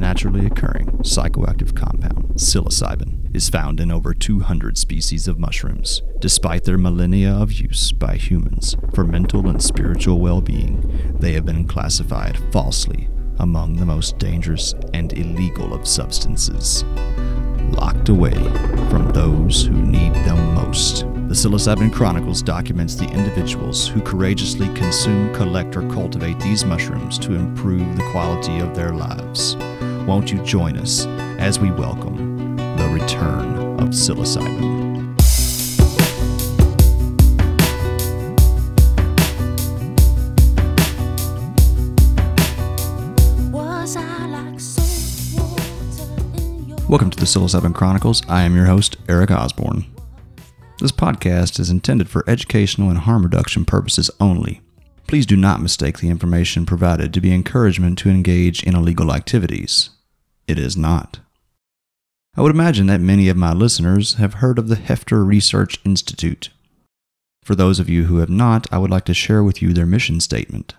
[0.00, 6.02] naturally occurring psychoactive compound, psilocybin, is found in over 200 species of mushrooms.
[6.18, 11.44] Despite their millennia of use by humans for mental and spiritual well being, they have
[11.44, 13.08] been classified falsely
[13.38, 16.84] among the most dangerous and illegal of substances,
[17.72, 18.34] locked away
[18.88, 21.00] from those who need them most.
[21.30, 27.34] The Psilocybin Chronicles documents the individuals who courageously consume, collect, or cultivate these mushrooms to
[27.34, 29.56] improve the quality of their lives.
[30.10, 31.06] Won't you join us
[31.38, 35.06] as we welcome the return of psilocybin?
[46.88, 48.22] Welcome to the Psilocybin Chronicles.
[48.28, 49.84] I am your host, Eric Osborne.
[50.80, 54.60] This podcast is intended for educational and harm reduction purposes only.
[55.06, 59.90] Please do not mistake the information provided to be encouragement to engage in illegal activities.
[60.50, 61.20] It is not.
[62.36, 66.48] I would imagine that many of my listeners have heard of the Hefter Research Institute.
[67.44, 69.86] For those of you who have not, I would like to share with you their
[69.86, 70.74] mission statement.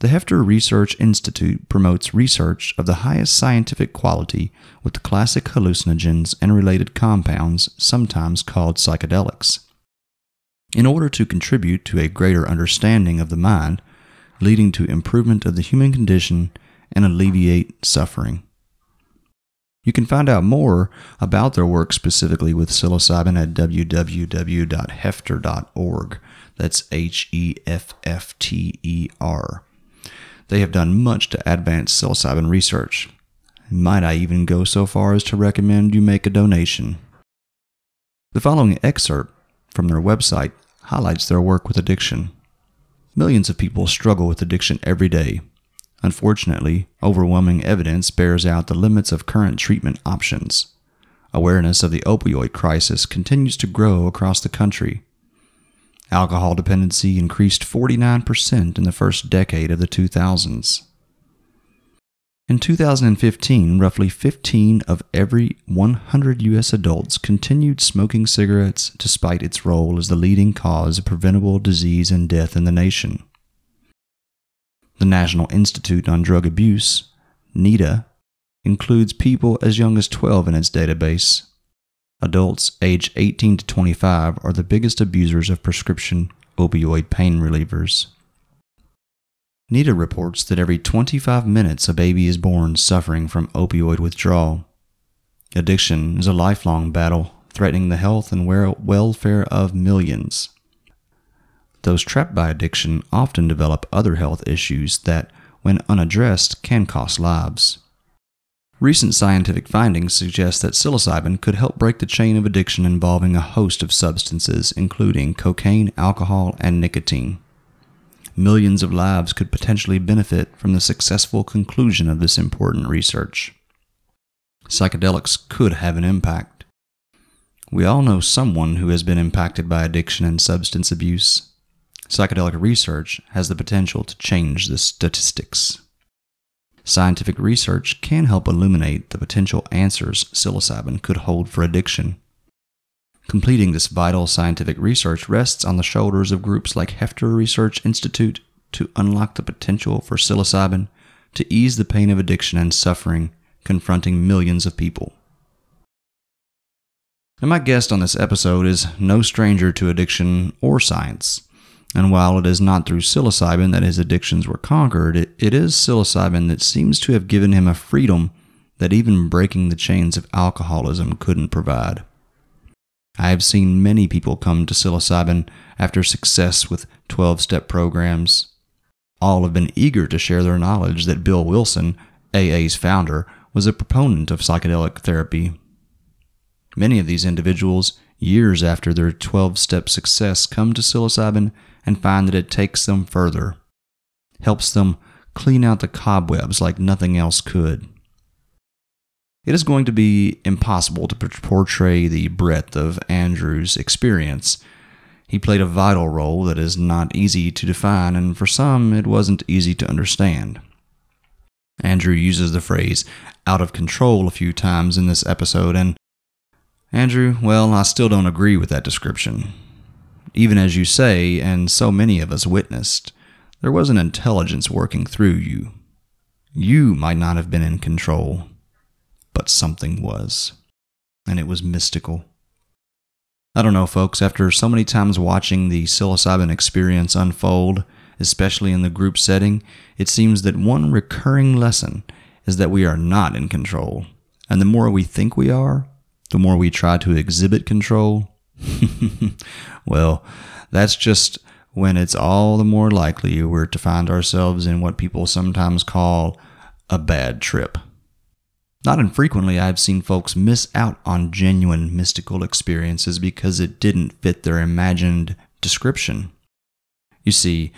[0.00, 4.50] The Hefter Research Institute promotes research of the highest scientific quality
[4.82, 9.60] with classic hallucinogens and related compounds, sometimes called psychedelics.
[10.74, 13.82] In order to contribute to a greater understanding of the mind,
[14.40, 16.50] leading to improvement of the human condition
[16.92, 18.42] and alleviate suffering.
[19.88, 26.18] You can find out more about their work specifically with psilocybin at www.hefter.org.
[26.56, 29.62] That's H E F F T E R.
[30.48, 33.08] They have done much to advance psilocybin research.
[33.70, 36.98] Might I even go so far as to recommend you make a donation?
[38.32, 39.32] The following excerpt
[39.70, 42.28] from their website highlights their work with addiction.
[43.16, 45.40] Millions of people struggle with addiction every day.
[46.02, 50.68] Unfortunately, overwhelming evidence bears out the limits of current treatment options.
[51.34, 55.02] Awareness of the opioid crisis continues to grow across the country.
[56.10, 60.82] Alcohol dependency increased 49% in the first decade of the 2000s.
[62.48, 66.72] In 2015, roughly 15 of every 100 U.S.
[66.72, 72.26] adults continued smoking cigarettes despite its role as the leading cause of preventable disease and
[72.26, 73.22] death in the nation.
[74.98, 77.04] The National Institute on Drug Abuse,
[77.54, 78.04] NIDA,
[78.64, 81.48] includes people as young as 12 in its database,
[82.20, 88.08] Adults aged 18 to 25 are the biggest abusers of prescription opioid pain relievers.
[89.70, 94.64] NIDA reports that every 25 minutes a baby is born suffering from opioid withdrawal.
[95.54, 100.48] Addiction is a lifelong battle threatening the health and welfare of millions.
[101.82, 105.30] Those trapped by addiction often develop other health issues that,
[105.62, 107.78] when unaddressed, can cost lives.
[108.80, 113.40] Recent scientific findings suggest that psilocybin could help break the chain of addiction involving a
[113.40, 117.38] host of substances, including cocaine, alcohol, and nicotine.
[118.36, 123.52] Millions of lives could potentially benefit from the successful conclusion of this important research.
[124.68, 126.64] Psychedelics could have an impact.
[127.72, 131.48] We all know someone who has been impacted by addiction and substance abuse.
[132.08, 135.80] Psychedelic research has the potential to change the statistics.
[136.84, 142.16] Scientific research can help illuminate the potential answers psilocybin could hold for addiction.
[143.28, 148.40] Completing this vital scientific research rests on the shoulders of groups like Hefter Research Institute
[148.72, 150.88] to unlock the potential for psilocybin
[151.34, 153.30] to ease the pain of addiction and suffering
[153.64, 155.12] confronting millions of people.
[157.42, 161.42] And my guest on this episode is no stranger to addiction or science.
[161.94, 165.74] And while it is not through psilocybin that his addictions were conquered, it, it is
[165.74, 168.30] psilocybin that seems to have given him a freedom
[168.78, 172.04] that even breaking the chains of alcoholism couldn't provide.
[173.18, 178.52] I have seen many people come to psilocybin after success with 12 step programs.
[179.20, 181.96] All have been eager to share their knowledge that Bill Wilson,
[182.32, 185.58] AA's founder, was a proponent of psychedelic therapy.
[186.76, 191.50] Many of these individuals, years after their 12 step success, come to psilocybin
[191.88, 193.56] and find that it takes them further,
[194.42, 194.98] helps them
[195.32, 197.88] clean out the cobwebs like nothing else could.
[199.46, 204.58] It is going to be impossible to portray the breadth of Andrew's experience.
[205.26, 209.06] He played a vital role that is not easy to define, and for some, it
[209.06, 210.60] wasn't easy to understand.
[211.82, 213.06] Andrew uses the phrase
[213.46, 215.96] out of control a few times in this episode, and
[216.92, 219.54] Andrew, well, I still don't agree with that description.
[220.38, 223.12] Even as you say, and so many of us witnessed,
[223.60, 225.72] there was an intelligence working through you.
[226.52, 228.44] You might not have been in control,
[229.34, 230.52] but something was.
[231.26, 232.24] And it was mystical.
[233.56, 237.82] I don't know, folks, after so many times watching the psilocybin experience unfold,
[238.20, 239.60] especially in the group setting,
[239.96, 242.04] it seems that one recurring lesson
[242.46, 244.06] is that we are not in control.
[244.48, 245.88] And the more we think we are,
[246.30, 248.37] the more we try to exhibit control.
[249.86, 250.24] well,
[250.70, 251.38] that's just
[251.72, 256.36] when it's all the more likely we're to find ourselves in what people sometimes call
[256.90, 257.78] a bad trip.
[258.84, 264.42] Not infrequently, I've seen folks miss out on genuine mystical experiences because it didn't fit
[264.44, 266.30] their imagined description.
[267.24, 267.72] You see,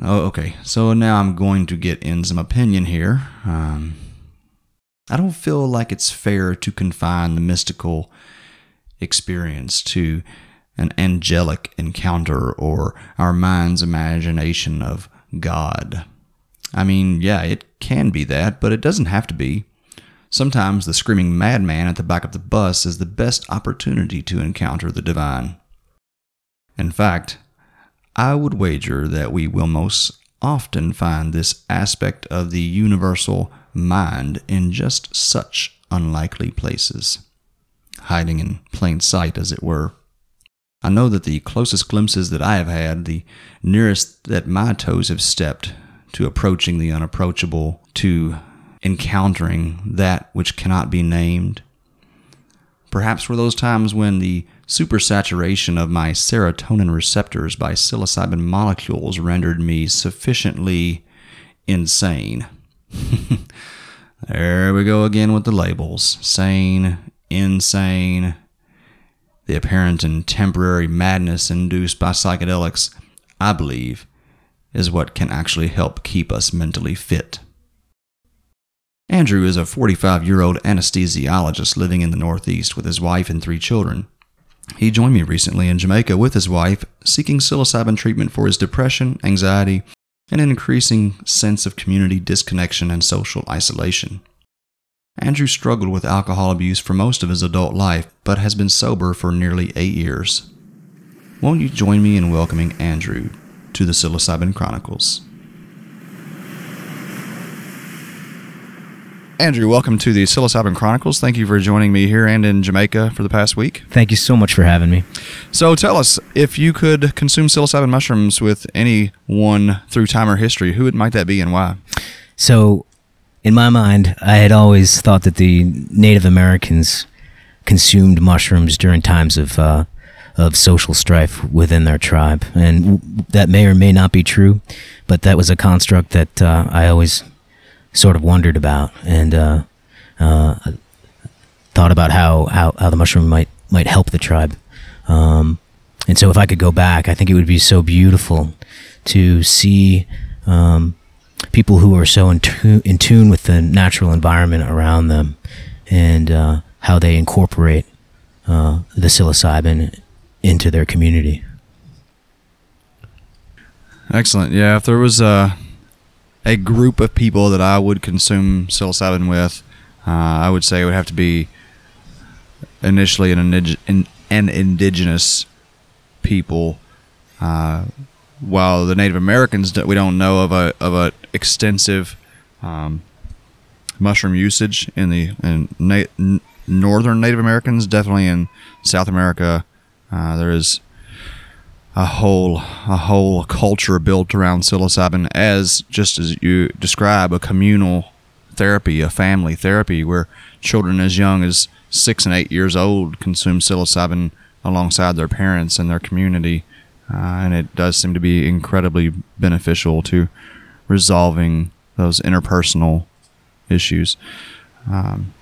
[0.00, 3.28] oh, okay, so now I'm going to get in some opinion here.
[3.44, 3.94] Um,
[5.10, 8.10] I don't feel like it's fair to confine the mystical
[9.02, 10.22] experience to
[10.78, 15.08] an angelic encounter or our mind's imagination of
[15.38, 16.04] God.
[16.74, 19.64] I mean, yeah, it can be that, but it doesn't have to be.
[20.30, 24.40] Sometimes the screaming madman at the back of the bus is the best opportunity to
[24.40, 25.56] encounter the divine.
[26.78, 27.36] In fact,
[28.16, 34.42] I would wager that we will most often find this aspect of the universal mind
[34.48, 37.20] in just such unlikely places,
[38.00, 39.92] hiding in plain sight, as it were.
[40.82, 43.24] I know that the closest glimpses that I have had, the
[43.62, 45.72] nearest that my toes have stepped
[46.12, 48.36] to approaching the unapproachable, to
[48.82, 51.62] encountering that which cannot be named,
[52.90, 59.60] perhaps were those times when the supersaturation of my serotonin receptors by psilocybin molecules rendered
[59.60, 61.04] me sufficiently
[61.66, 62.46] insane.
[64.28, 66.98] there we go again with the labels sane,
[67.36, 68.34] insane,
[69.46, 72.94] the apparent and temporary madness induced by psychedelics,
[73.40, 74.06] I believe,
[74.72, 77.40] is what can actually help keep us mentally fit.
[79.08, 83.42] Andrew is a 45 year old anesthesiologist living in the Northeast with his wife and
[83.42, 84.06] three children.
[84.78, 89.18] He joined me recently in Jamaica with his wife, seeking psilocybin treatment for his depression,
[89.22, 89.82] anxiety,
[90.30, 94.22] and an increasing sense of community disconnection and social isolation.
[95.18, 99.12] Andrew struggled with alcohol abuse for most of his adult life, but has been sober
[99.12, 100.50] for nearly eight years.
[101.42, 103.28] Won't you join me in welcoming Andrew
[103.74, 105.20] to the Psilocybin Chronicles?
[109.38, 111.20] Andrew, welcome to the Psilocybin Chronicles.
[111.20, 113.82] Thank you for joining me here and in Jamaica for the past week.
[113.90, 115.04] Thank you so much for having me.
[115.50, 120.72] So, tell us if you could consume psilocybin mushrooms with anyone through time or history,
[120.72, 121.76] who might that be and why?
[122.36, 122.86] So,
[123.44, 127.06] in my mind, I had always thought that the Native Americans
[127.64, 129.84] consumed mushrooms during times of uh,
[130.36, 134.60] of social strife within their tribe, and that may or may not be true,
[135.06, 137.22] but that was a construct that uh, I always
[137.92, 139.62] sort of wondered about and uh,
[140.18, 140.54] uh,
[141.74, 144.56] thought about how, how, how the mushroom might might help the tribe.
[145.08, 145.58] Um,
[146.08, 148.54] and so, if I could go back, I think it would be so beautiful
[149.06, 150.06] to see
[150.46, 150.94] um,
[151.50, 155.36] people who are so in, tu- in tune with the natural environment around them
[155.90, 157.84] and uh, how they incorporate
[158.46, 159.98] uh, the psilocybin
[160.42, 161.44] into their community.
[164.12, 164.52] Excellent.
[164.52, 165.56] Yeah, if there was a
[166.44, 169.62] a group of people that I would consume psilocybin with,
[170.06, 171.48] uh, I would say it would have to be
[172.82, 175.46] initially an, indig- an indigenous
[176.22, 176.78] people.
[178.44, 182.16] While the Native Americans we don't know of a of a extensive
[182.60, 183.02] um,
[183.98, 188.48] mushroom usage in the in na- northern Native Americans, definitely in
[188.82, 189.64] South America,
[190.10, 190.80] uh, there is
[191.94, 198.06] a whole a whole culture built around psilocybin as just as you describe a communal
[198.54, 200.26] therapy, a family therapy where
[200.60, 204.30] children as young as six and eight years old consume psilocybin
[204.64, 206.64] alongside their parents and their community,
[207.12, 210.28] and it does seem to be incredibly beneficial to
[210.88, 213.06] resolving those interpersonal
[213.68, 214.16] issues.
[214.90, 215.34] Um,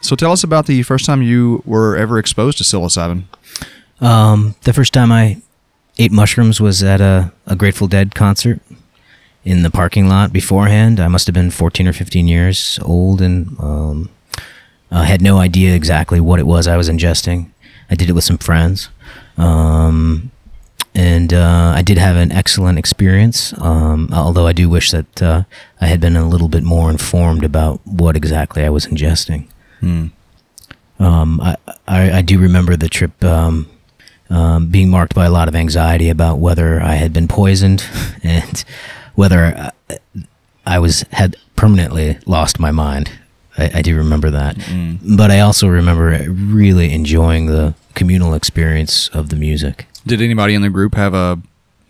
[0.00, 3.24] so tell us about the first time you were ever exposed to psilocybin.
[4.00, 5.40] Um, the first time I
[5.98, 8.60] ate mushrooms was at a, a Grateful Dead concert
[9.44, 11.00] in the parking lot beforehand.
[11.00, 14.10] I must have been 14 or 15 years old and um,
[14.90, 17.50] I had no idea exactly what it was I was ingesting.
[17.90, 18.88] I did it with some friends.
[19.38, 20.30] Um,
[20.96, 25.42] and uh, I did have an excellent experience, um, although I do wish that uh,
[25.78, 29.46] I had been a little bit more informed about what exactly I was ingesting.
[29.80, 30.06] Hmm.
[30.98, 33.68] Um, I, I, I, do remember the trip um,
[34.30, 37.84] um, being marked by a lot of anxiety about whether I had been poisoned
[38.22, 38.64] and
[39.14, 39.96] whether uh,
[40.64, 43.10] I was had permanently lost my mind.
[43.58, 44.56] I, I do remember that,
[45.02, 49.86] but I also remember really enjoying the communal experience of the music.
[50.06, 51.38] Did anybody in the group have a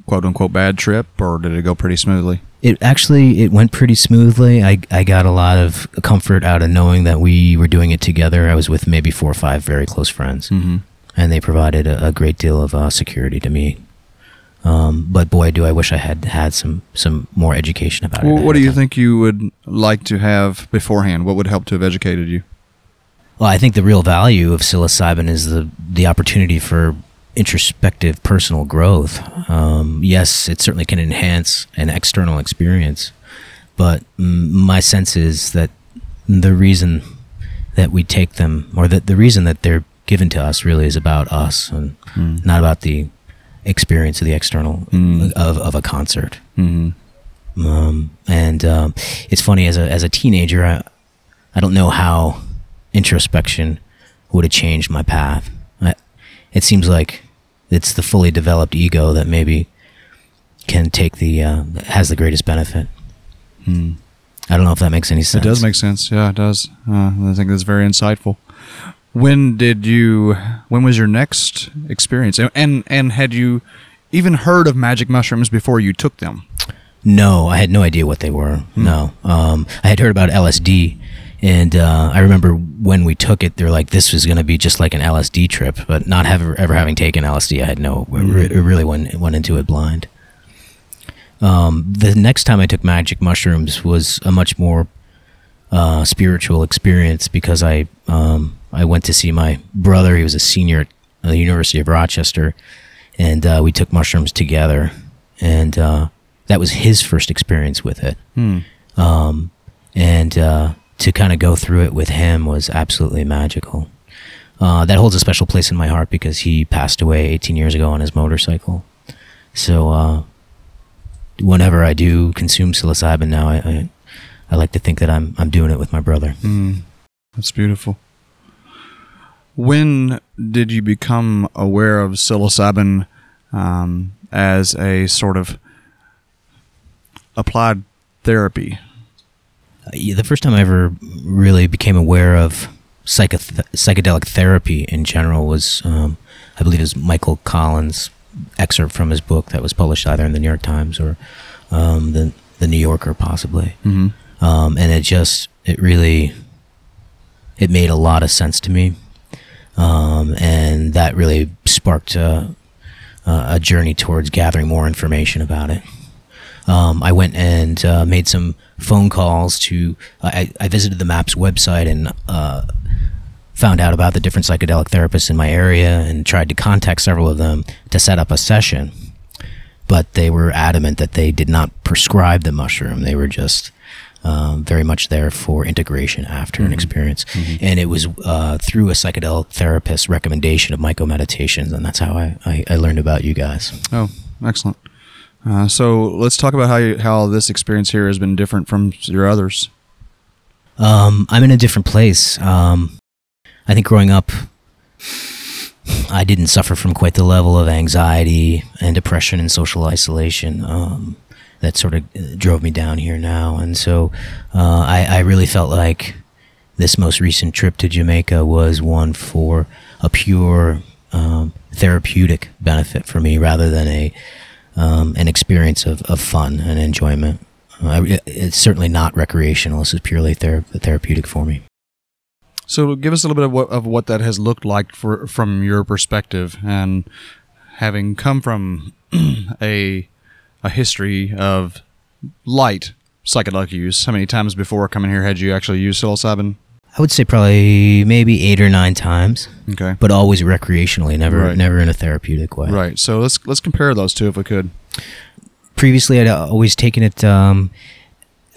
[0.06, 2.40] quote unquote bad trip, or did it go pretty smoothly?
[2.62, 4.62] It actually it went pretty smoothly.
[4.64, 8.00] I I got a lot of comfort out of knowing that we were doing it
[8.00, 8.48] together.
[8.48, 10.78] I was with maybe four or five very close friends, Mm-hmm.
[11.16, 13.76] and they provided a, a great deal of uh, security to me.
[14.64, 18.42] Um, but boy, do I wish I had had some some more education about it.
[18.42, 18.74] What do you time.
[18.74, 21.24] think you would like to have beforehand?
[21.26, 22.42] What would help to have educated you?
[23.38, 26.96] Well, I think the real value of psilocybin is the the opportunity for
[27.36, 29.20] introspective personal growth.
[29.48, 33.12] Um, yes, it certainly can enhance an external experience,
[33.76, 35.70] but mm, my sense is that
[36.28, 37.02] the reason
[37.76, 40.96] that we take them, or that the reason that they're given to us, really is
[40.96, 41.94] about us and
[42.44, 43.08] not about the
[43.64, 45.32] experience of the external Mm.
[45.32, 46.40] of, of a concert.
[46.56, 47.66] Mm-hmm.
[47.66, 48.94] Um, and um,
[49.30, 50.82] it's funny as a as a teenager, I,
[51.54, 52.40] I don't know how
[52.92, 53.78] introspection
[54.32, 55.50] would have changed my path.
[55.80, 55.94] I,
[56.52, 57.22] it seems like
[57.70, 59.68] it's the fully developed ego that maybe
[60.66, 62.88] can take the uh, has the greatest benefit.
[64.48, 65.44] I don't know if that makes any sense.
[65.44, 66.10] It does make sense.
[66.10, 66.68] Yeah, it does.
[66.88, 68.36] Uh, I think that's very insightful.
[69.12, 70.34] When did you?
[70.68, 72.38] When was your next experience?
[72.38, 73.62] And and, and had you
[74.12, 76.46] even heard of magic mushrooms before you took them?
[77.04, 78.64] No, I had no idea what they were.
[78.74, 80.98] No, um, I had heard about LSD,
[81.42, 84.58] and uh, I remember when we took it, they're like, "This was going to be
[84.58, 88.06] just like an LSD trip," but not ever ever having taken LSD, I had no.
[88.08, 90.08] Re- really went went into it blind.
[91.40, 94.86] Um, the next time I took magic mushrooms was a much more
[95.70, 100.16] uh, spiritual experience because I um, I went to see my brother.
[100.16, 100.88] He was a senior at
[101.22, 102.54] the University of Rochester,
[103.18, 104.92] and uh, we took mushrooms together,
[105.40, 106.08] and uh,
[106.46, 108.16] that was his first experience with it.
[108.34, 108.58] Hmm.
[108.96, 109.50] Um,
[109.94, 113.88] and uh, to kind of go through it with him was absolutely magical.
[114.58, 117.74] Uh, that holds a special place in my heart because he passed away 18 years
[117.74, 118.84] ago on his motorcycle.
[119.52, 120.22] So uh,
[121.40, 123.88] whenever I do consume psilocybin now, I, I
[124.50, 126.34] I like to think that I'm I'm doing it with my brother.
[126.42, 126.82] Mm,
[127.34, 127.98] that's beautiful.
[129.56, 133.06] When did you become aware of psilocybin
[133.52, 135.58] um, as a sort of
[137.36, 137.82] applied
[138.22, 138.78] therapy?
[139.92, 140.92] Yeah, the first time I ever
[141.24, 142.68] really became aware of
[143.04, 146.16] psychedelic therapy in general was, um,
[146.58, 148.10] I believe, it was Michael Pollan's
[148.58, 151.16] excerpt from his book that was published either in the New York Times or
[151.70, 153.76] um, the the New Yorker, possibly.
[153.84, 154.44] Mm-hmm.
[154.44, 156.32] Um, and it just, it really,
[157.58, 158.94] it made a lot of sense to me,
[159.76, 162.48] um, and that really sparked uh,
[163.26, 165.82] uh, a journey towards gathering more information about it
[166.66, 169.96] um, I went and uh, made some phone calls to.
[170.22, 172.66] I, I visited the MAPS website and uh,
[173.54, 177.28] found out about the different psychedelic therapists in my area and tried to contact several
[177.28, 178.92] of them to set up a session.
[179.88, 183.02] But they were adamant that they did not prescribe the mushroom.
[183.02, 183.70] They were just
[184.24, 187.24] um, very much there for integration after an experience.
[187.60, 192.36] And it was uh, through a psychedelic therapist's recommendation of MycoMeditations, and that's how I,
[192.44, 193.80] I, I learned about you guys.
[193.92, 194.08] Oh,
[194.44, 194.76] excellent.
[195.46, 198.92] Uh, so let's talk about how you, how this experience here has been different from
[199.02, 199.70] your others.
[200.78, 202.40] Um, I'm in a different place.
[202.40, 202.98] Um,
[203.68, 204.32] I think growing up,
[206.10, 211.16] I didn't suffer from quite the level of anxiety and depression and social isolation um,
[211.60, 213.56] that sort of uh, drove me down here now.
[213.56, 214.10] And so
[214.52, 216.16] uh, I, I really felt like
[216.76, 219.66] this most recent trip to Jamaica was one for
[220.00, 220.80] a pure
[221.12, 224.12] um, therapeutic benefit for me rather than a
[224.76, 227.40] um, an experience of, of fun and enjoyment.
[227.82, 229.80] Uh, it's certainly not recreational.
[229.80, 231.62] This is purely thera- therapeutic for me.
[232.66, 235.26] So give us a little bit of what, of what that has looked like for
[235.26, 237.08] from your perspective, and
[237.74, 238.92] having come from
[239.62, 240.08] a
[240.62, 241.82] a history of
[242.44, 242.92] light
[243.24, 244.04] psychedelic use.
[244.04, 246.56] How many times before coming here had you actually used psilocybin?
[246.96, 251.56] I would say probably maybe eight or nine times, Okay, but always recreationally, never Right.
[251.56, 252.70] never in a therapeutic way.
[252.70, 252.98] right.
[252.98, 254.70] So let's let's compare those two if we could.
[255.76, 257.70] Previously, I'd always taken it um,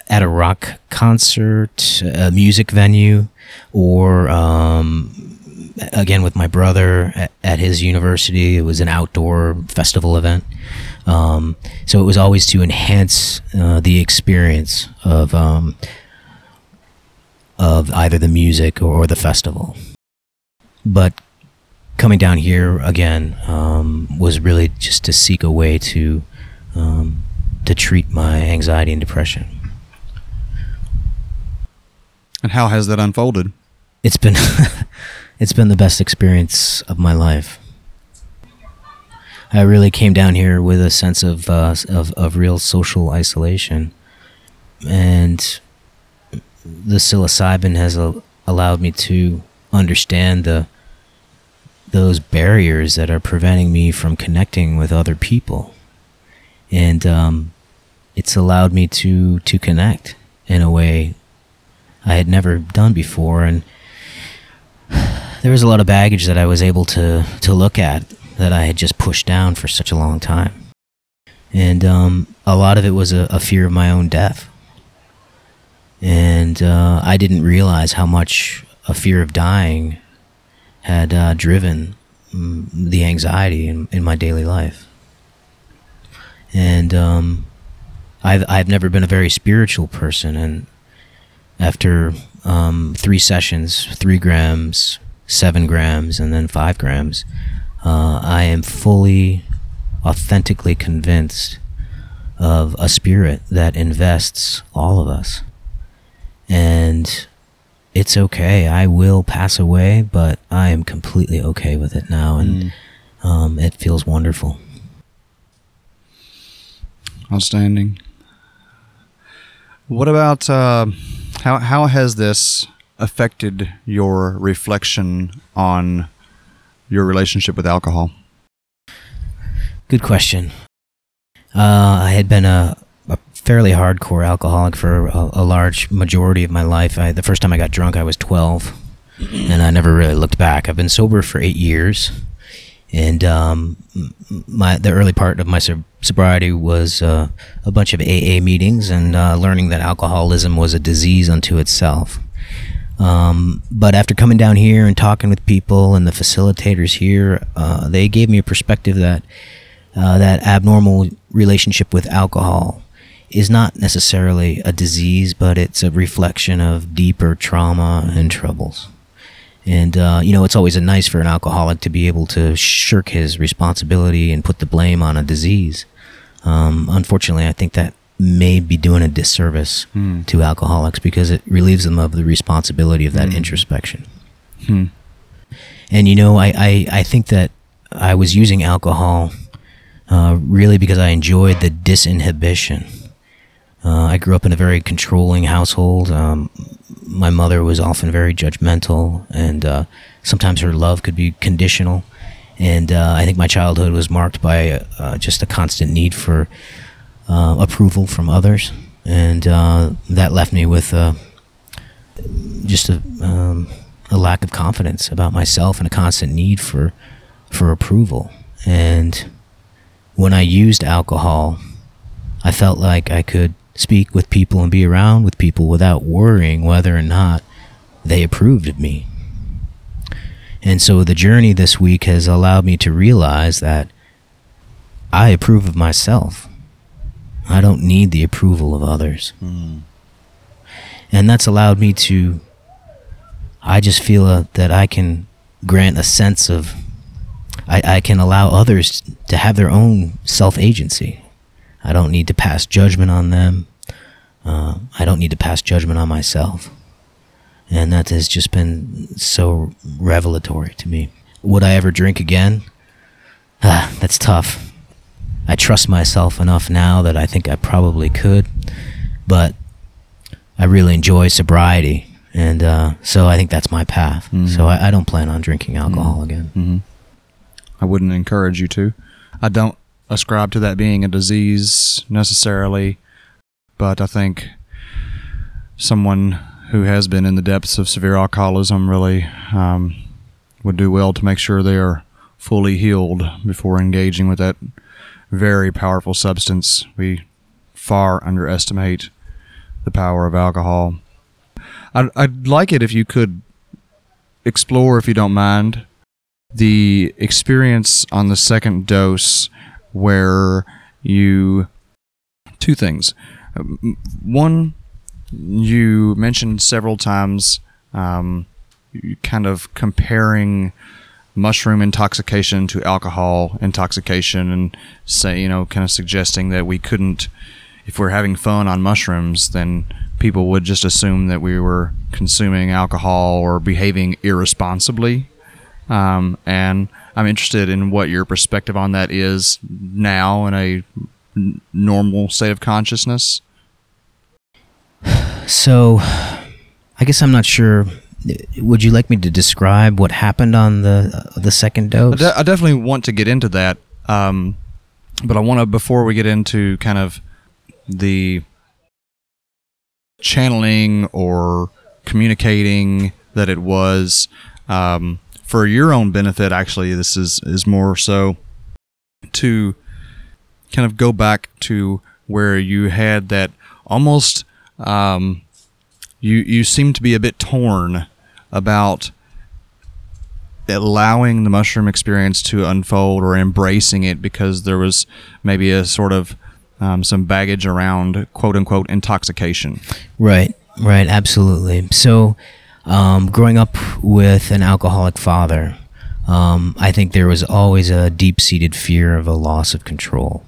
[0.08, 3.28] at a rock concert, a music venue,
[3.74, 5.38] or um,
[5.92, 8.56] again with my brother at, at his university.
[8.58, 10.46] It was an outdoor festival event.
[11.06, 15.76] Um, so it was always to enhance uh, the experience of um,
[17.60, 19.76] of either the music or, the festival.
[20.86, 21.14] But
[21.98, 26.24] coming down here again um, was really just to seek a way to
[26.74, 27.24] um,
[27.66, 29.46] to treat my anxiety and depression.
[32.42, 33.52] And how has that unfolded?
[34.02, 34.36] It's been
[35.40, 37.60] it's been the best experience of my life.
[39.52, 43.92] I really came down here with a sense of uh, of, of real social isolation,
[44.88, 45.60] and
[46.86, 50.68] the psilocybin has a, allowed me to understand the
[51.92, 55.74] those barriers that are preventing me from connecting with other people,
[56.72, 57.52] and um,
[58.16, 60.16] it's allowed me to to connect
[60.48, 61.16] in a way
[62.06, 63.64] I had never done before, and
[65.42, 68.08] there was a lot of baggage that I was able to to look at
[68.38, 70.54] that I had just pushed down for such a long time.
[71.52, 74.50] And um, a lot of it was a, a, fear of my own death.
[76.02, 79.98] And uh, I didn't realize how much a fear of dying
[80.82, 81.96] had uh, driven
[82.34, 84.88] mm, the anxiety in, in my daily life.
[86.54, 87.46] And um,
[88.24, 90.36] I've, I've never been a very spiritual person.
[90.36, 90.66] And
[91.60, 92.14] after
[92.44, 97.26] um, three sessions, three grams, seven grams, and then five grams,
[97.86, 99.44] uh, I am fully,
[100.06, 101.60] authentically convinced
[102.38, 105.42] of a spirit that invests all of us.
[106.50, 107.28] And
[107.94, 108.68] it's okay.
[108.68, 112.38] I will pass away, but I am completely okay with it now.
[112.38, 112.72] And mm.
[113.24, 114.60] um, it feels wonderful.
[117.32, 118.00] Outstanding.
[119.88, 120.88] What about uh,
[121.42, 126.10] how, how has this affected your reflection on
[126.90, 128.12] your relationship with alcohol?
[129.88, 130.52] Good question.
[131.56, 132.89] Uh, I had been a, a,
[133.40, 136.98] fairly hardcore alcoholic for a, a, large majority of my life.
[136.98, 138.74] I, the first time I got drunk, I was 12,
[139.32, 140.70] and I never really looked back.
[140.70, 142.12] I've been sober for eight years,
[142.92, 143.78] and um,
[144.48, 147.30] my the early part of my sobriety was uh,
[147.66, 152.20] a bunch of AA meetings and uh, learning that alcoholism was a disease unto itself.
[152.98, 157.88] Um, but after coming down here and talking with people and the facilitators here, uh,
[157.88, 159.24] they gave me a perspective that
[159.96, 162.82] uh, that abnormal relationship with alcohol
[163.32, 168.88] is not necessarily a disease, but it's a reflection of deeper trauma and troubles.
[169.66, 173.10] And uh, you know, it's always nice for an alcoholic to be able to shirk
[173.10, 175.86] his responsibility and put the blame on a disease.
[176.44, 180.26] Um, unfortunately, I think that may be doing a disservice mm.
[180.26, 183.36] to alcoholics because it relieves them of the responsibility of that mm.
[183.36, 184.06] introspection.
[184.66, 184.86] Hmm.
[185.90, 187.50] And you know, I, I, I, think that
[187.94, 189.32] I was using alcohol
[190.10, 192.99] uh, really because I enjoyed the disinhibition.
[193.84, 196.12] Uh, I grew up in a very controlling household.
[196.12, 196.50] Um,
[197.04, 199.86] my mother was often very judgmental, and uh,
[200.22, 202.04] sometimes her love could be conditional.
[202.58, 206.50] And uh, I think my childhood was marked by uh, just a constant need for
[207.30, 208.74] uh, approval from others,
[209.06, 210.94] and uh, that left me with
[212.66, 213.68] just a, um,
[214.12, 216.92] a lack of confidence about myself and a constant need for
[217.50, 218.30] for approval.
[218.66, 219.30] And
[220.16, 221.60] when I used alcohol,
[222.44, 226.64] I felt like I could speak with people and be around with people without worrying
[226.64, 227.42] whether or not
[228.04, 229.08] they approved of me.
[230.62, 233.90] And so the journey this week has allowed me to realize that
[235.14, 236.50] I approve of myself.
[237.48, 239.32] I don't need the approval of others.
[239.42, 239.82] Mm.
[241.10, 242.42] And that's allowed me to,
[243.64, 245.26] I just feel uh, that I can
[245.66, 246.74] grant a sense of,
[247.66, 251.24] I, I can allow others to have their own self agency.
[251.84, 253.68] I don't need to pass judgment on them.
[254.46, 256.70] Uh, I don't need to pass judgment on myself.
[257.70, 261.10] And that has just been so revelatory to me.
[261.44, 262.64] Would I ever drink again?
[263.62, 264.72] Ah, that's tough.
[265.48, 268.48] I trust myself enough now that I think I probably could,
[269.28, 269.56] but
[270.60, 274.26] I really enjoy sobriety, and uh, so I think that's my path.
[274.26, 274.46] Mm-hmm.
[274.46, 276.24] So I, I, don't plan on drinking alcohol mm-hmm.
[276.24, 276.52] again.
[276.56, 276.78] Mm-hmm.
[277.82, 278.94] I wouldn't encourage you to.
[279.42, 279.76] I don't
[280.10, 282.98] ascribe to that being a disease necessarily,
[283.78, 284.48] but I think
[285.78, 286.34] someone
[286.72, 289.96] who has been in the depths of severe alcoholism really um,
[290.64, 292.04] would do well to make sure they are
[292.38, 294.56] fully healed before engaging with that
[295.32, 296.86] very powerful substance.
[296.98, 297.24] We
[297.74, 299.10] far underestimate
[299.84, 300.96] the power of alcohol.
[301.94, 303.42] I'd, I'd like it if you could
[304.46, 305.86] explore, if you don't mind,
[306.54, 309.50] the experience on the second dose
[309.94, 310.66] where
[311.02, 311.68] you.
[312.60, 313.14] Two things.
[314.22, 314.74] One,
[315.32, 317.62] you mentioned several times
[317.94, 318.48] um,
[319.24, 320.74] kind of comparing
[321.36, 324.76] mushroom intoxication to alcohol intoxication and
[325.06, 327.30] say you know kind of suggesting that we couldn't
[327.86, 329.86] if we're having fun on mushrooms then
[330.20, 335.28] people would just assume that we were consuming alcohol or behaving irresponsibly.
[335.88, 340.84] Um, and I'm interested in what your perspective on that is now in a
[341.36, 343.42] n- normal state of consciousness.
[345.46, 347.86] So, I guess I'm not sure.
[348.58, 352.20] Would you like me to describe what happened on the uh, the second I, dose?
[352.20, 353.78] de- I definitely want to get into that,
[354.08, 354.56] um,
[355.22, 357.20] but I want to before we get into kind of
[357.88, 358.44] the
[360.22, 361.70] channeling or
[362.06, 364.30] communicating that it was
[364.70, 366.52] um, for your own benefit.
[366.52, 368.38] Actually, this is is more so
[369.32, 369.74] to
[370.72, 373.50] kind of go back to where you had that
[373.88, 374.46] almost
[374.78, 375.42] um,
[376.20, 378.06] you you seem to be a bit torn
[378.52, 379.10] about
[380.68, 385.08] allowing the mushroom experience to unfold or embracing it because there was
[385.42, 386.36] maybe a sort of
[386.80, 389.80] um, some baggage around quote unquote intoxication.
[390.20, 391.88] Right, right, absolutely.
[391.92, 392.38] So,
[392.90, 395.78] um, growing up with an alcoholic father,
[396.28, 400.44] um, I think there was always a deep seated fear of a loss of control.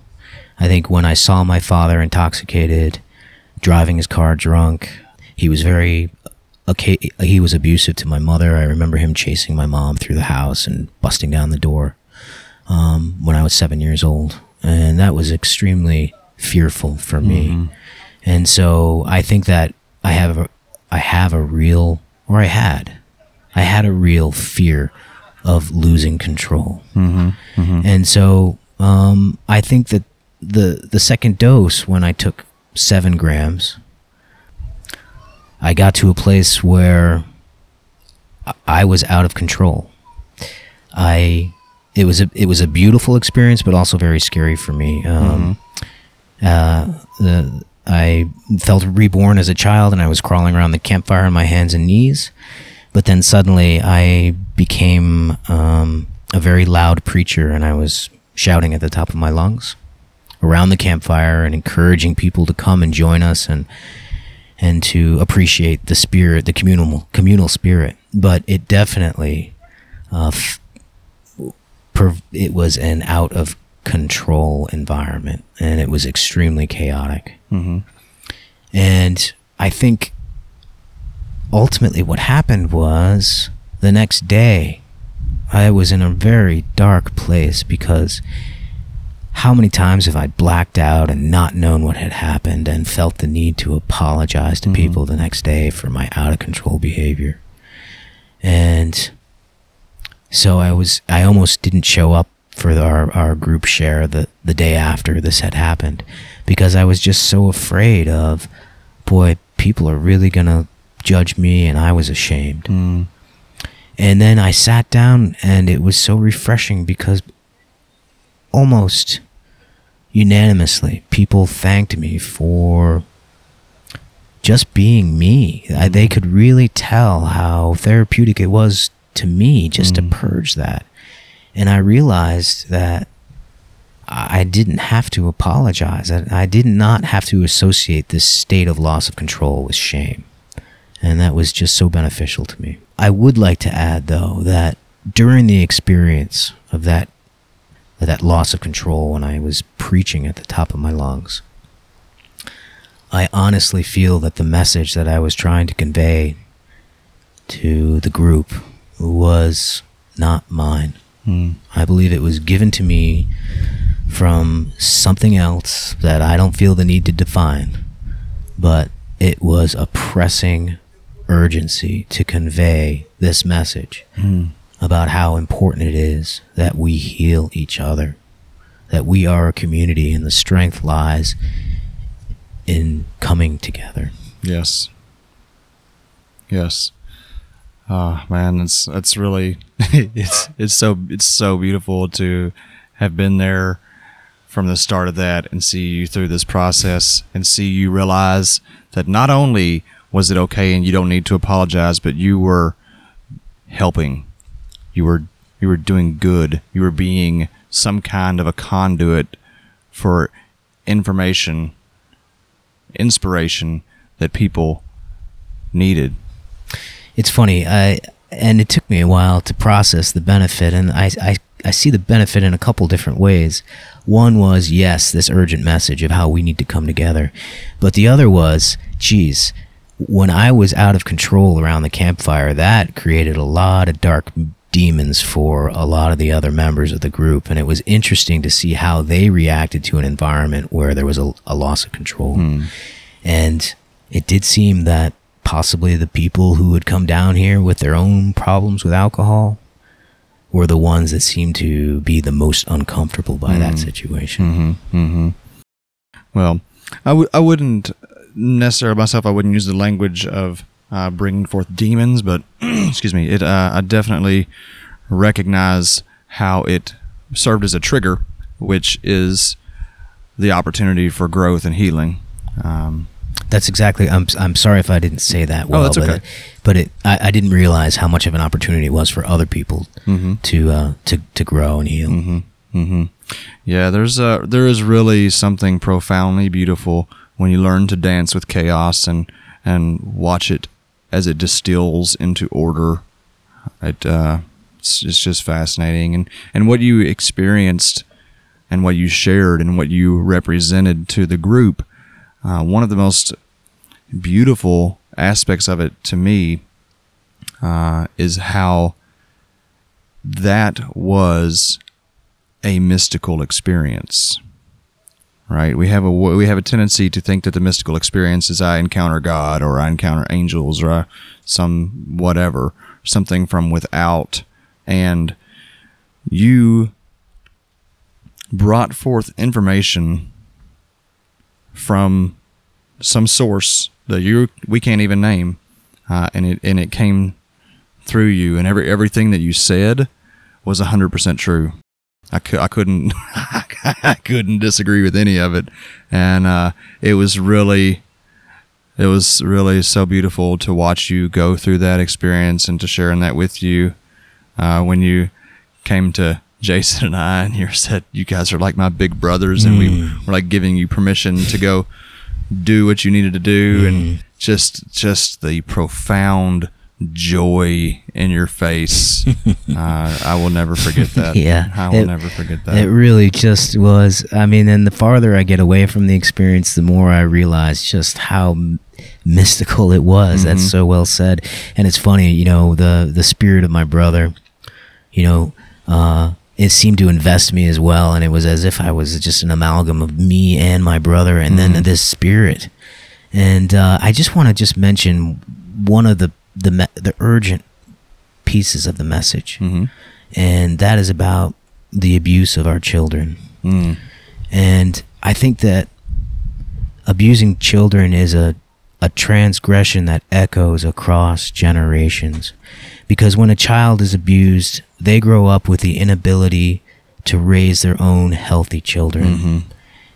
[0.60, 3.00] I think when I saw my father intoxicated,
[3.62, 4.92] driving his car drunk,
[5.36, 6.10] he was very.
[6.68, 8.56] Okay, he was abusive to my mother.
[8.56, 11.96] I remember him chasing my mom through the house and busting down the door
[12.68, 17.70] um, when I was seven years old, and that was extremely fearful for me.
[18.24, 19.74] And so I think that
[20.04, 20.50] I have a,
[20.92, 22.00] I have a real
[22.32, 22.98] or I had
[23.56, 24.92] I had a real fear
[25.44, 26.82] of losing control.
[27.86, 30.04] And so um, I think that
[30.42, 33.78] the the second dose when I took seven grams,
[35.62, 37.24] I got to a place where
[38.48, 39.90] I- I was out of control.
[40.94, 41.54] I
[41.96, 45.06] it was a it was a beautiful experience, but also very scary for me.
[45.06, 45.58] Um,
[46.42, 46.86] uh,
[47.20, 51.34] the, I felt reborn as a child, and I was crawling around the campfire on
[51.34, 52.32] my hands and knees.
[52.94, 58.82] But then suddenly, I became um, a very loud preacher, and I was shouting at
[58.82, 59.76] the top of my lungs
[60.44, 63.66] around the campfire and encouraging people to come and join us and
[64.58, 67.98] and to appreciate the spirit, the communal communal spirit.
[68.14, 69.54] But it definitely,
[70.12, 70.60] uh, f-
[72.32, 77.34] it was an out of control environment, and it was extremely chaotic.
[77.52, 77.80] Mm-hmm.
[78.74, 80.14] And I think
[81.52, 83.50] ultimately what happened was
[83.82, 84.82] the next day,
[85.52, 88.22] I was in a very dark place because
[89.34, 93.18] how many times have I blacked out and not known what had happened and felt
[93.18, 94.76] the need to apologize to Mhm.
[94.76, 97.40] people the next day for my out of control behavior?
[98.44, 99.10] And
[100.30, 104.54] so I was, I almost didn't show up for our, our group share the, the
[104.54, 106.04] day after this had happened
[106.46, 108.48] because I was just so afraid of,
[109.06, 110.68] boy, people are really going to
[111.04, 112.66] judge me and I was ashamed.
[112.66, 113.06] Mm.
[113.98, 117.22] And then I sat down and it was so refreshing because
[118.52, 119.20] almost
[120.12, 123.04] unanimously people thanked me for
[124.42, 125.66] just being me.
[125.76, 130.10] I, they could really tell how therapeutic it was to me just Mm.
[130.10, 130.86] to purge that.
[131.56, 133.08] And I realized that
[134.08, 136.12] I didn't have to apologize.
[136.12, 140.26] I, I did not have to associate this state of loss of control with shame.
[141.02, 142.80] And that was just so beneficial to me.
[143.00, 144.78] I would like to add, though, that
[145.10, 147.10] during the experience of that,
[148.02, 151.42] of that loss of control when I was preaching at the top of my lungs,
[153.14, 156.36] I honestly feel that the message that I was trying to convey
[157.48, 158.54] to the group
[159.00, 159.84] was
[160.18, 160.94] not mine.
[161.28, 161.56] Mm.
[161.76, 163.28] I believe it was given to me
[164.10, 167.78] from something else that I don't feel the need to define,
[168.58, 170.78] but it was a pressing
[171.28, 174.50] urgency to convey this message Mm.
[174.82, 178.18] about how important it is that we heal each other,
[178.90, 181.36] that we are a community, and the strength lies
[182.66, 184.12] in coming together.
[184.42, 184.90] Yes.
[186.50, 186.92] Yes.
[187.94, 192.54] Oh man, it's it's really it's it's so it's so beautiful to
[192.94, 193.82] have been there
[194.48, 198.62] from the start of that and see you through this process and see you realize
[198.94, 202.78] that not only was it okay and you don't need to apologize, but you were
[203.68, 204.26] helping.
[204.94, 205.24] You were
[205.60, 206.62] you were doing good.
[206.72, 209.36] You were being some kind of a conduit
[209.92, 210.30] for
[210.88, 211.74] information,
[212.96, 213.84] inspiration
[214.18, 214.82] that people
[215.74, 216.16] needed.
[217.16, 218.00] It's funny, I
[218.32, 221.90] and it took me a while to process the benefit, and I I, I see
[221.90, 223.64] the benefit in a couple different ways.
[224.06, 227.32] One was yes, this urgent message of how we need to come together,
[227.80, 229.54] but the other was, geez,
[230.08, 234.32] when I was out of control around the campfire, that created a lot of dark
[234.72, 237.50] demons for a lot of the other members of the group.
[237.50, 241.18] And it was interesting to see how they reacted to an environment where there was
[241.18, 242.36] a, a loss of control.
[242.36, 242.64] Hmm.
[243.24, 243.76] And
[244.10, 245.14] it did seem that
[245.52, 249.58] possibly the people who would come down here with their own problems with alcohol
[250.50, 254.46] were the ones that seemed to be the most uncomfortable by that situation.
[254.46, 254.98] Mm-hmm.
[254.98, 255.30] Mm-hmm.
[256.34, 256.62] Well,
[257.06, 257.92] I w- I wouldn't
[258.34, 259.26] necessarily myself.
[259.26, 263.44] I wouldn't use the language of uh, bringing forth demons, but excuse me, it.
[263.44, 264.48] Uh, I definitely
[265.10, 266.02] recognize
[266.40, 266.96] how it
[267.34, 268.22] served as a trigger,
[268.58, 269.58] which is
[270.40, 272.22] the opportunity for growth and healing.
[272.64, 273.10] Um,
[273.50, 274.10] That's exactly.
[274.10, 274.28] I'm.
[274.40, 275.82] I'm sorry if I didn't say that well.
[275.82, 276.18] Oh, that's but okay.
[276.18, 276.24] it-
[276.64, 279.46] But it, I, I didn't realize how much of an opportunity it was for other
[279.46, 280.42] people Mhm.
[280.44, 282.10] to uh, to to grow and heal.
[282.10, 282.38] hmm
[282.72, 283.04] hmm
[283.66, 288.48] Yeah, there's uh there is really something profoundly beautiful when you learn to dance with
[288.48, 289.30] chaos and
[289.66, 290.68] and watch it
[291.12, 293.02] as it distills into order.
[293.82, 294.40] It uh,
[294.80, 298.04] it's, it's just fascinating, and and what you experienced
[298.70, 301.84] and what you shared and what you represented to the group.
[302.44, 303.34] Uh, one of the most
[304.20, 306.62] beautiful aspects of it to me
[307.62, 308.96] uh, is how
[310.24, 311.80] that was
[312.64, 314.40] a mystical experience
[315.52, 315.78] right?
[315.78, 318.78] We have a we have a tendency to think that the mystical experience is i
[318.78, 321.04] encounter god or i encounter angels or uh,
[321.44, 322.74] some whatever
[323.04, 324.44] something from without.
[324.88, 325.36] And
[326.30, 326.92] you
[328.52, 330.31] brought forth information
[331.74, 332.38] from
[333.00, 335.58] some source that you we can't even name
[336.10, 337.36] uh, and it and it came
[338.04, 340.08] through you and every everything that you said
[340.64, 341.74] was 100% true.
[342.32, 345.68] I, cou- I couldn't I couldn't disagree with any of it,
[346.12, 348.04] and uh, it was really
[348.98, 353.20] it was really so beautiful to watch you go through that experience and to sharing
[353.22, 353.96] that with you
[354.58, 355.30] uh, when you
[355.84, 359.66] came to Jason and I and you said you guys are like my big brothers
[359.66, 361.86] and we were like giving you permission to go
[362.64, 366.70] do what you needed to do and just just the profound
[367.14, 369.26] joy in your face.
[369.74, 371.38] Uh, I will never forget that.
[371.38, 372.76] Yeah, I will it- never forget that.
[372.76, 374.26] It really just was.
[374.34, 377.82] I mean, and the farther I get away from the experience, the more I realize
[377.82, 378.58] just how
[379.24, 380.44] mystical it was.
[380.44, 381.46] That's so well said.
[381.78, 384.34] And it's funny, you know, the the spirit of my brother,
[385.14, 385.54] you know,
[385.88, 389.20] uh, it seemed to invest me as well, and it was as if I was
[389.20, 392.70] just an amalgam of me and my brother, and then this spirit.
[393.34, 395.42] And uh, I just want to just mention
[395.86, 397.64] one of the the me- the urgent
[398.46, 399.90] pieces of the message Mhm.
[400.36, 401.54] and that is about
[401.94, 403.38] the abuse of our children.
[403.64, 403.96] Mm.
[404.52, 405.88] And I think that
[407.08, 408.56] abusing children is a,
[409.02, 412.54] a transgression that echoes across generations.
[413.08, 416.82] Because when a child is abused, they grow up with the inability
[417.26, 419.38] to raise their own healthy children.
[419.38, 419.64] Mhm.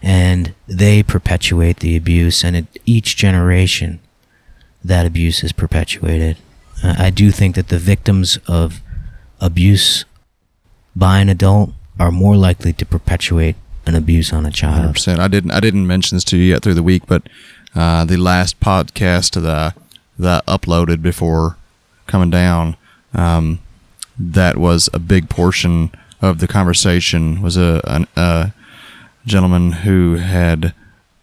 [0.02, 4.00] And they perpetuate the abuse, and at each generation,
[4.84, 6.38] that abuse is perpetuated.
[6.84, 8.82] Uh, I do think that the victims of
[9.42, 10.06] abuse
[10.96, 13.56] by an adult are more likely to perpetuate
[13.88, 14.96] an abuse on a child.
[14.96, 15.20] 100%.
[15.20, 17.24] I didn't I didn't mention this to you yet through the week, but
[17.74, 19.76] uh, the last podcast that
[20.20, 21.58] that uploaded before
[22.08, 22.78] coming down,
[23.14, 23.60] um,
[24.18, 27.42] that was a big portion of the conversation.
[27.42, 28.54] Was a, a
[29.26, 30.74] gentleman who had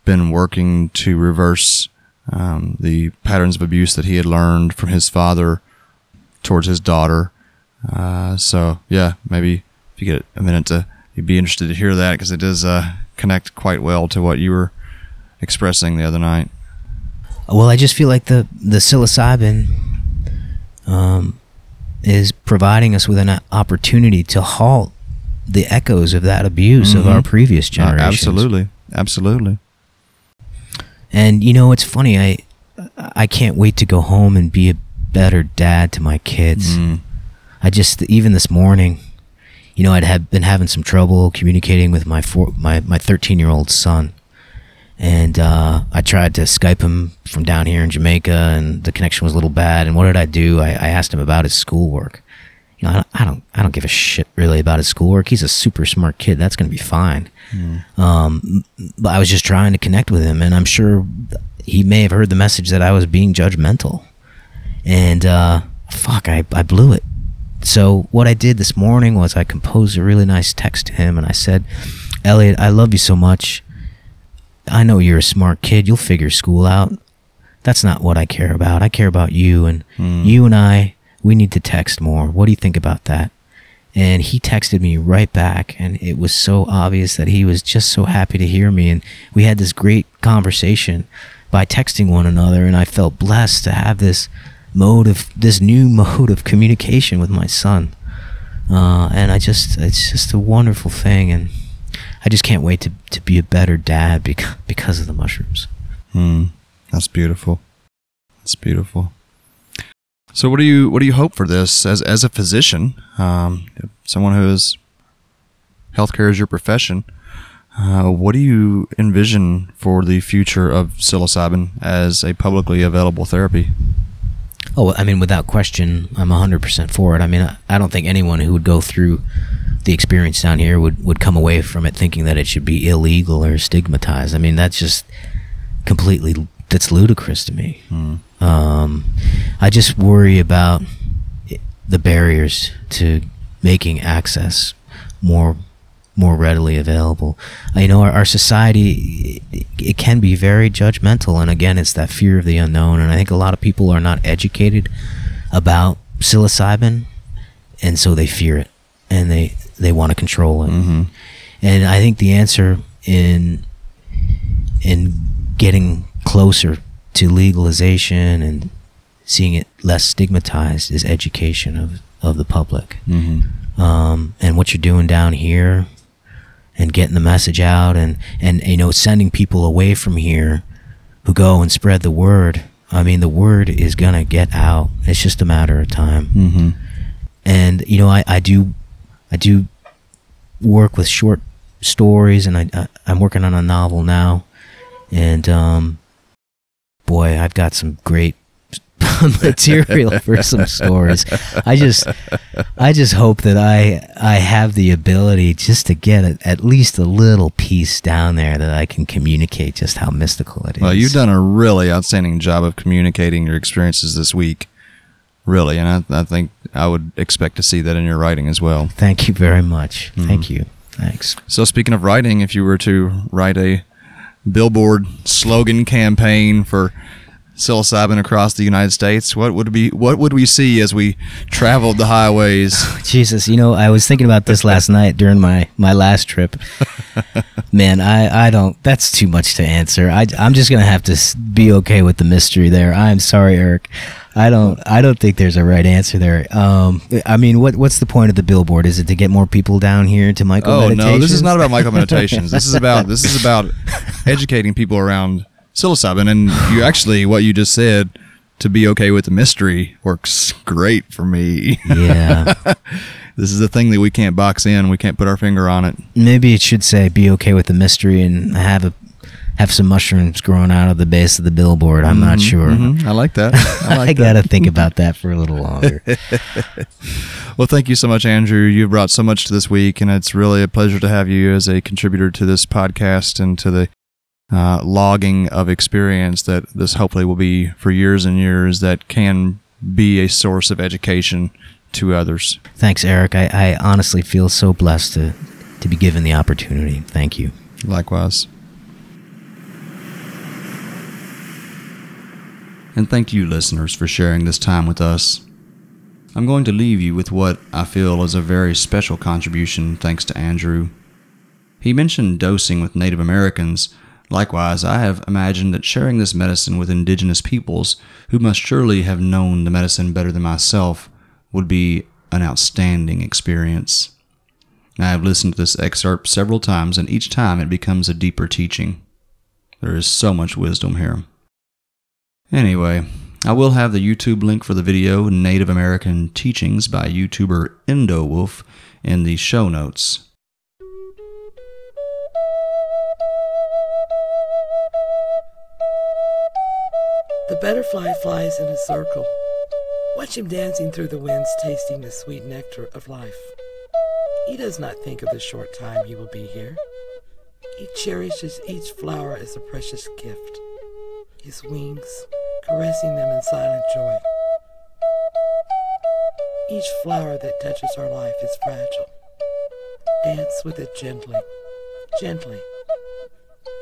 [0.05, 1.89] been working to reverse
[2.31, 5.61] um, the patterns of abuse that he had learned from his father
[6.43, 7.31] towards his daughter.
[7.91, 9.63] Uh, so yeah, maybe
[9.95, 12.65] if you get a minute to, you'd be interested to hear that because it does
[12.65, 14.73] uh, connect quite well to what you were
[15.41, 16.49] expressing the other night.
[17.49, 19.67] Well, I just feel like the the psilocybin
[20.87, 21.41] um,
[22.05, 24.93] is providing us with an opportunity to halt
[25.47, 27.15] the echoes of that abuse of Mhm.
[27.15, 29.59] our previous Uh, absolutely, absolutely.
[31.13, 32.19] And you know, it's funny.
[32.19, 32.39] I
[32.99, 34.75] I can't wait to go home and be a
[35.13, 36.77] better dad to my kids.
[36.77, 37.01] Mm.
[37.63, 38.99] I just even this morning,
[39.77, 43.39] you know, I'd have been having some trouble communicating with my four, my my 13
[43.39, 44.13] year old son,
[45.03, 49.25] and uh, I tried to Skype him from down here in Jamaica, and the connection
[49.25, 49.87] was a little bad.
[49.87, 50.61] And what did I do?
[50.61, 52.23] I, I asked him about his schoolwork.
[52.79, 55.29] You know, I don't, I don't I don't give a shit really about his schoolwork.
[55.29, 56.39] He's a super smart kid.
[56.39, 57.29] That's gonna be fine.
[57.97, 58.65] Um,
[58.97, 61.05] but I was just trying to connect with him, and I'm sure
[61.65, 64.05] he may have heard the message that I was being judgmental.
[64.85, 67.05] And uh, fuck, I, I blew it
[67.65, 71.17] so what I did this morning was I composed a really nice text to him,
[71.17, 71.65] and I said,
[72.25, 73.63] "Elliot, I love you so much.
[74.69, 75.87] I know you're a smart kid.
[75.89, 76.93] You'll figure school out.
[77.63, 78.83] That's not what I care about.
[78.83, 80.23] I care about you, and Hmm.
[80.25, 80.95] you and I.
[81.23, 82.27] We need to text more.
[82.27, 83.31] What do you think about that?"
[83.95, 87.91] And he texted me right back, and it was so obvious that he was just
[87.91, 89.03] so happy to hear me, and
[89.35, 91.05] we had this great conversation
[91.51, 94.29] by texting one another, and I felt blessed to have this
[94.75, 97.91] mode of this new mode of communication with my son.
[98.71, 101.51] Uh, and I just, it's just a wonderful thing, and
[102.25, 105.67] I just can't wait to, to be a better dad because, because of the mushrooms.
[106.13, 106.47] Hmm.
[106.91, 107.61] That's beautiful.
[108.41, 109.13] That's beautiful.
[110.35, 113.67] So, what do you what do you hope for this as as a physician, um,
[114.05, 114.79] someone who is
[115.95, 117.05] healthcare is your profession?
[117.79, 123.71] Uh, what do you envision for the future of psilocybin as a publicly available therapy?
[124.77, 127.21] Oh, I mean, without question, I'm 100% for it.
[127.21, 129.23] I mean, I, I don't think anyone who would go through
[129.85, 132.89] the experience down here would, would come away from it thinking that it should be
[132.89, 134.35] illegal or stigmatized.
[134.35, 135.05] I mean, that's just
[135.85, 137.83] completely, that's ludicrous to me.
[138.41, 139.05] Um,
[139.61, 140.83] I just worry about
[141.89, 143.23] the barriers to
[143.63, 144.75] making access
[145.21, 145.57] more
[146.15, 147.39] more readily available.
[147.75, 151.95] Uh, You know, our, our society it, it can be very judgmental, and again, it's
[151.95, 153.01] that fear of the unknown.
[153.01, 154.91] And I think a lot of people are not educated
[155.51, 157.07] about psilocybin,
[157.83, 158.71] and so they fear it,
[159.09, 160.71] and they they want to control it.
[160.71, 161.03] Mm-hmm.
[161.63, 163.65] And I think the answer in
[164.83, 165.15] in
[165.59, 166.79] getting closer
[167.15, 168.71] to legalization and
[169.25, 172.97] seeing it less stigmatized is education of, of the public.
[173.09, 173.81] Mm-hmm.
[173.81, 175.87] Um, and what you're doing down here
[176.77, 180.63] and getting the message out and, and you know sending people away from here
[181.25, 182.65] who go and spread the word.
[182.91, 184.91] I mean the word is gonna get out.
[185.05, 186.69] It's just a matter of time Mm-hmm.
[187.45, 188.75] and you know I, I do
[189.31, 189.67] I do
[190.63, 191.41] work with short
[191.81, 194.45] stories and I, I I'm working on a novel now.
[195.11, 195.99] And um
[197.07, 198.37] boy I've got some great
[199.43, 201.25] material for some stories.
[201.67, 202.07] I just
[202.79, 206.99] I just hope that I I have the ability just to get a, at least
[206.99, 210.95] a little piece down there that I can communicate just how mystical it is Well,
[210.95, 214.69] you've done a really outstanding job of communicating your experiences this week,
[215.47, 218.61] really, and I, I think I would expect to see that in your writing as
[218.61, 218.89] well.
[218.89, 220.27] thank you very much Mhm.
[220.27, 223.83] thank you thanks So, speaking of writing, if you were to write a
[224.51, 226.93] billboard slogan campaign for
[227.57, 231.17] psilocybin across the United States, what would be what would we see as we
[231.51, 232.85] traveled the highways?
[233.05, 236.57] Jesus, you know, I was thinking about this last night during my my last trip.
[237.73, 238.77] Man, I I don't.
[238.83, 240.11] That's too much to answer.
[240.11, 241.17] I I'm just gonna have to
[241.55, 242.93] be okay with the mystery there.
[242.95, 243.89] I'm sorry, Eric.
[244.35, 246.47] I don't I don't think there's a right answer there.
[246.57, 248.87] Um, I mean, what what's the point of the billboard?
[248.87, 250.67] Is it to get more people down here to Myco?
[250.67, 252.51] Oh no, this is not about Myco meditations.
[252.51, 253.67] This is about this is about
[254.27, 258.09] educating people around psilocybin, and you actually what you just said
[258.59, 261.81] to be okay with the mystery works great for me.
[261.89, 262.55] yeah,
[263.37, 264.89] this is a thing that we can't box in.
[264.89, 265.97] We can't put our finger on it.
[266.15, 268.93] maybe it should say be okay with the mystery and have a
[269.59, 272.05] have some mushrooms growing out of the base of the billboard.
[272.05, 272.69] I'm not Mhm, sure.
[272.71, 273.05] mhm.
[273.05, 273.55] I like that.
[273.55, 274.35] I I, like that.
[274.35, 276.03] gotta think about that for a little longer.
[277.59, 278.63] Well, thank you so much, Andrew.
[278.63, 281.53] You brought so much to this week, and it's really a pleasure to have you
[281.53, 283.89] as a contributor to this podcast and to the
[284.51, 289.61] uh, logging of experience that this hopefully will be for years and years that can
[289.95, 291.51] be a source of education
[291.93, 292.59] to others.
[292.77, 293.35] Thanks, Eric.
[293.35, 295.35] I, I honestly feel so blessed to,
[295.81, 297.01] to be given the opportunity.
[297.01, 297.51] Thank you.
[297.85, 298.47] Likewise.
[302.95, 305.47] And thank you, listeners, for sharing this time with us.
[306.35, 310.25] I'm going to leave you with what I feel is a very special contribution thanks
[310.27, 310.91] to Andrew.
[311.81, 313.95] He mentioned dosing with Native Americans.
[314.31, 317.97] Likewise, I have imagined that sharing this medicine with indigenous peoples,
[318.31, 321.11] who must surely have known the medicine better than myself,
[321.51, 324.13] would be an outstanding experience.
[324.99, 328.47] I have listened to this excerpt several times, and each time it becomes a deeper
[328.47, 329.03] teaching.
[329.81, 331.25] There is so much wisdom here.
[332.53, 333.03] Anyway,
[333.47, 338.63] I will have the YouTube link for the video Native American Teachings by YouTuber Indowolf
[339.03, 340.29] in the show notes.
[347.49, 349.25] The butterfly flies in a circle.
[350.19, 353.35] Watch him dancing through the winds, tasting the sweet nectar of life.
[354.47, 356.77] He does not think of the short time he will be here.
[357.79, 360.61] He cherishes each flower as a precious gift,
[361.43, 362.27] his wings
[362.67, 364.17] caressing them in silent joy.
[366.71, 369.11] Each flower that touches our life is fragile.
[370.25, 371.41] Dance with it gently,
[372.21, 372.61] gently,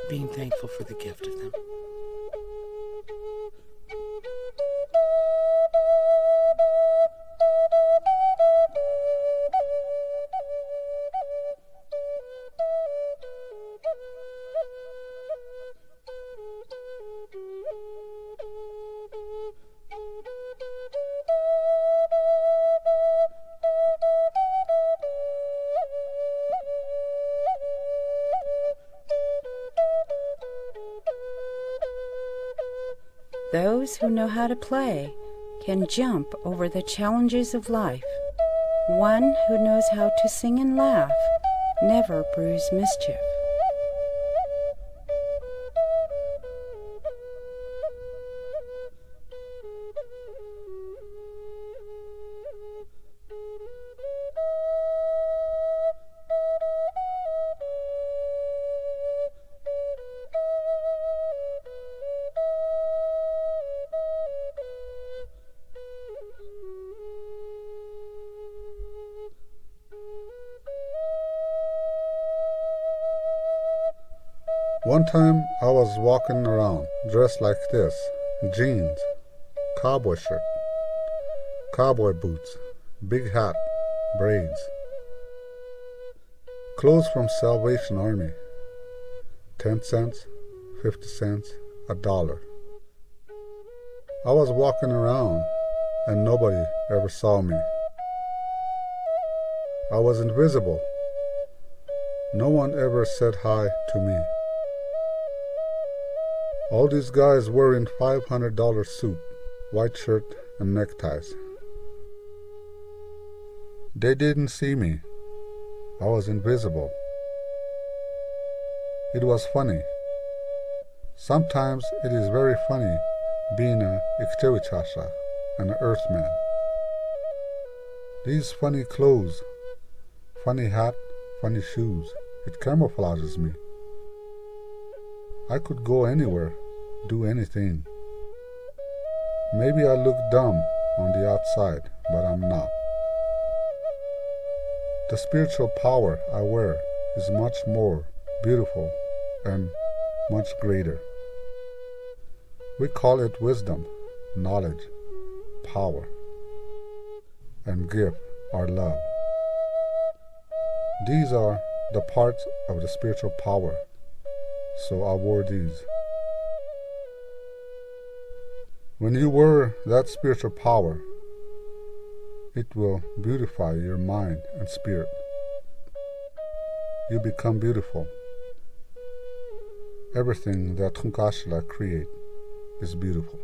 [0.08, 1.52] being thankful for the gift of them.
[34.00, 35.14] Who know how to play
[35.62, 38.02] can jump over the challenges of life.
[38.88, 41.12] One who knows how to sing and laugh
[41.82, 43.39] never brews mischief.
[75.10, 77.94] Time I was walking around dressed like this
[78.54, 78.98] jeans,
[79.82, 80.42] cowboy shirt,
[81.74, 82.56] cowboy boots,
[83.08, 83.56] big hat,
[84.18, 84.60] braids.
[86.78, 88.30] Clothes from Salvation Army
[89.58, 90.26] 10 cents,
[90.80, 91.50] 50 cents,
[91.88, 92.40] a dollar.
[94.24, 95.42] I was walking around
[96.06, 97.56] and nobody ever saw me.
[99.92, 100.80] I was invisible.
[102.32, 104.39] No one ever said hi to me.
[106.70, 109.18] All these guys wearing $500 suit,
[109.72, 110.22] white shirt,
[110.60, 111.34] and neckties.
[113.96, 115.00] They didn't see me.
[116.00, 116.92] I was invisible.
[119.14, 119.80] It was funny.
[121.16, 122.96] Sometimes it is very funny
[123.56, 125.10] being a Iktewichasha,
[125.58, 126.30] an earthman.
[128.24, 129.42] These funny clothes,
[130.44, 130.94] funny hat,
[131.42, 132.08] funny shoes,
[132.46, 133.54] it camouflages me.
[135.50, 136.52] I could go anywhere,
[137.08, 137.84] do anything.
[139.54, 140.62] Maybe I look dumb
[140.98, 142.68] on the outside, but I'm not.
[145.10, 146.76] The spiritual power I wear
[147.16, 148.06] is much more
[148.42, 148.92] beautiful
[149.44, 149.68] and
[150.30, 151.00] much greater.
[152.78, 153.86] We call it wisdom,
[154.36, 154.82] knowledge,
[155.64, 156.08] power,
[157.66, 158.14] and give
[158.54, 158.98] our love.
[161.06, 161.60] These are
[161.92, 163.74] the parts of the spiritual power
[164.88, 165.84] so I wore these.
[169.00, 171.00] When you wear that spiritual power,
[172.54, 175.08] it will beautify your mind and spirit.
[177.10, 178.06] You become beautiful.
[180.14, 182.08] Everything that Tunkashila create
[182.82, 183.40] is beautiful.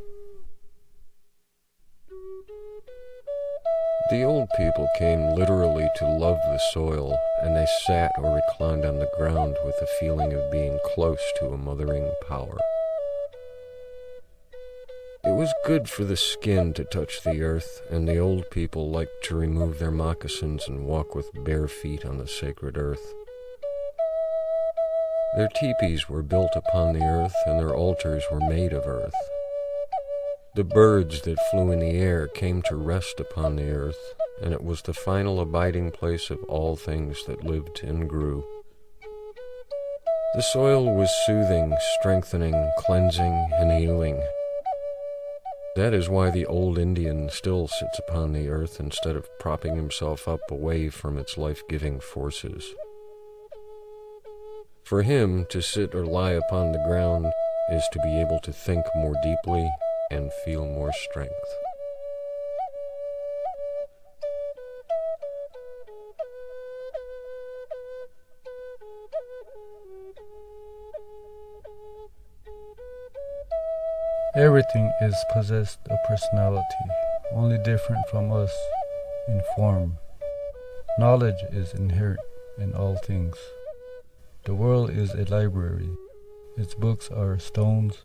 [4.10, 8.98] The old people came literally to love the soil, and they sat or reclined on
[8.98, 12.58] the ground with a feeling of being close to a mothering power.
[15.36, 19.22] It was good for the skin to touch the earth, and the old people liked
[19.24, 23.12] to remove their moccasins and walk with bare feet on the sacred earth.
[25.36, 29.12] Their teepees were built upon the earth, and their altars were made of earth.
[30.54, 34.64] The birds that flew in the air came to rest upon the earth, and it
[34.64, 38.42] was the final abiding place of all things that lived and grew.
[40.34, 44.18] The soil was soothing, strengthening, cleansing, and healing.
[45.76, 50.26] That is why the old Indian still sits upon the earth instead of propping himself
[50.26, 52.74] up away from its life giving forces.
[54.84, 57.26] For him, to sit or lie upon the ground
[57.70, 59.70] is to be able to think more deeply
[60.10, 61.65] and feel more strength.
[74.36, 76.84] Everything is possessed of personality,
[77.32, 78.54] only different from us
[79.28, 79.96] in form.
[80.98, 82.20] Knowledge is inherent
[82.58, 83.34] in all things.
[84.44, 85.88] The world is a library.
[86.58, 88.04] Its books are stones,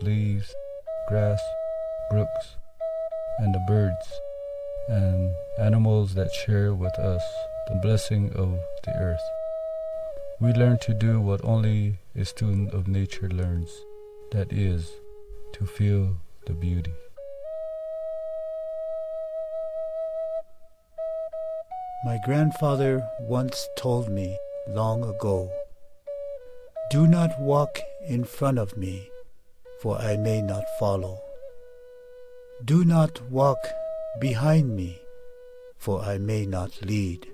[0.00, 0.54] leaves,
[1.08, 1.40] grass,
[2.08, 2.56] brooks,
[3.40, 4.20] and the birds
[4.88, 7.22] and animals that share with us
[7.66, 9.28] the blessing of the earth.
[10.40, 13.70] We learn to do what only a student of nature learns
[14.30, 14.88] that is,
[15.54, 16.92] to feel the beauty.
[22.04, 24.36] My grandfather once told me
[24.68, 25.48] long ago,
[26.90, 27.78] Do not walk
[28.08, 29.08] in front of me,
[29.80, 31.20] for I may not follow.
[32.64, 33.58] Do not walk
[34.20, 34.98] behind me,
[35.78, 37.28] for I may not lead.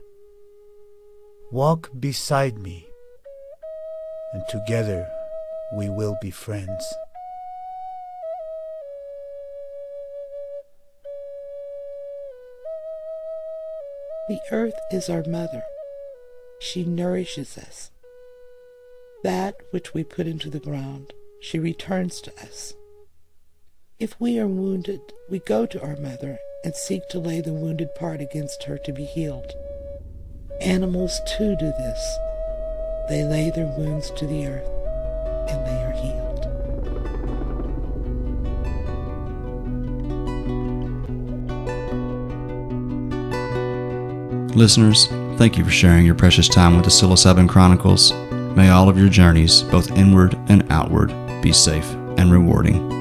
[1.50, 2.86] Walk beside me,
[4.34, 5.08] and together
[5.74, 6.84] we will be friends.
[14.30, 15.64] The earth is our mother.
[16.60, 17.90] She nourishes us.
[19.24, 22.74] That which we put into the ground, she returns to us.
[23.98, 27.88] If we are wounded, we go to our mother and seek to lay the wounded
[27.96, 29.50] part against her to be healed.
[30.60, 32.18] Animals too do this.
[33.08, 35.79] They lay their wounds to the earth and they
[44.54, 45.06] Listeners,
[45.38, 48.12] thank you for sharing your precious time with the Psilocybin Chronicles.
[48.32, 51.88] May all of your journeys, both inward and outward, be safe
[52.18, 52.99] and rewarding.